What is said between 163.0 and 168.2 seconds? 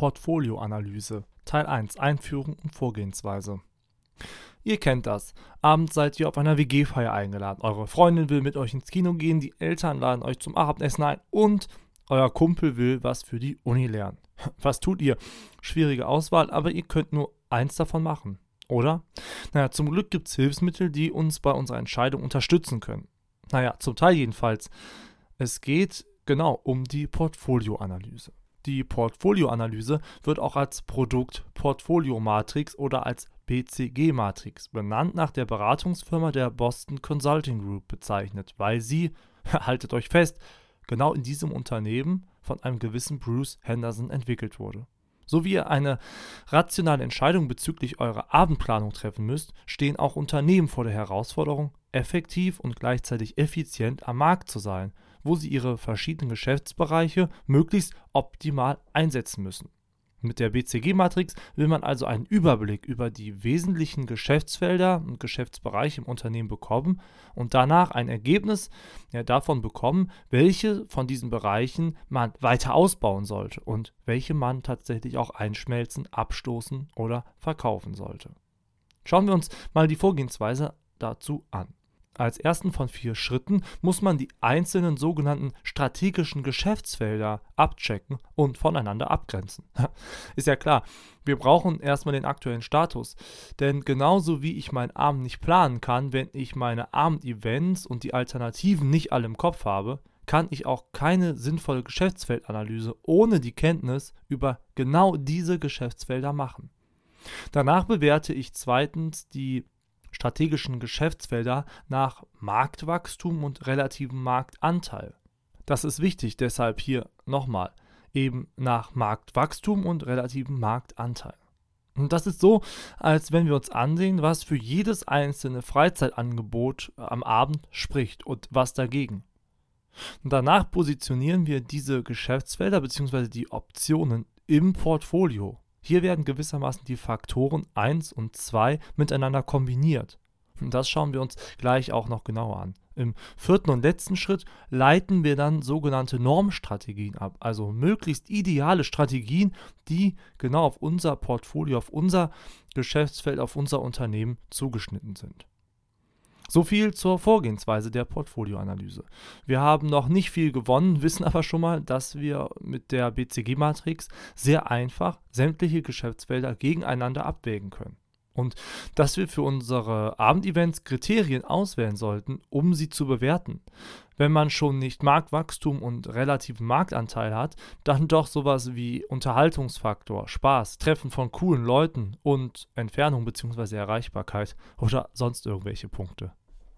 BCG-Matrix sehr einfach sämtliche Geschäftsfelder gegeneinander abwägen können.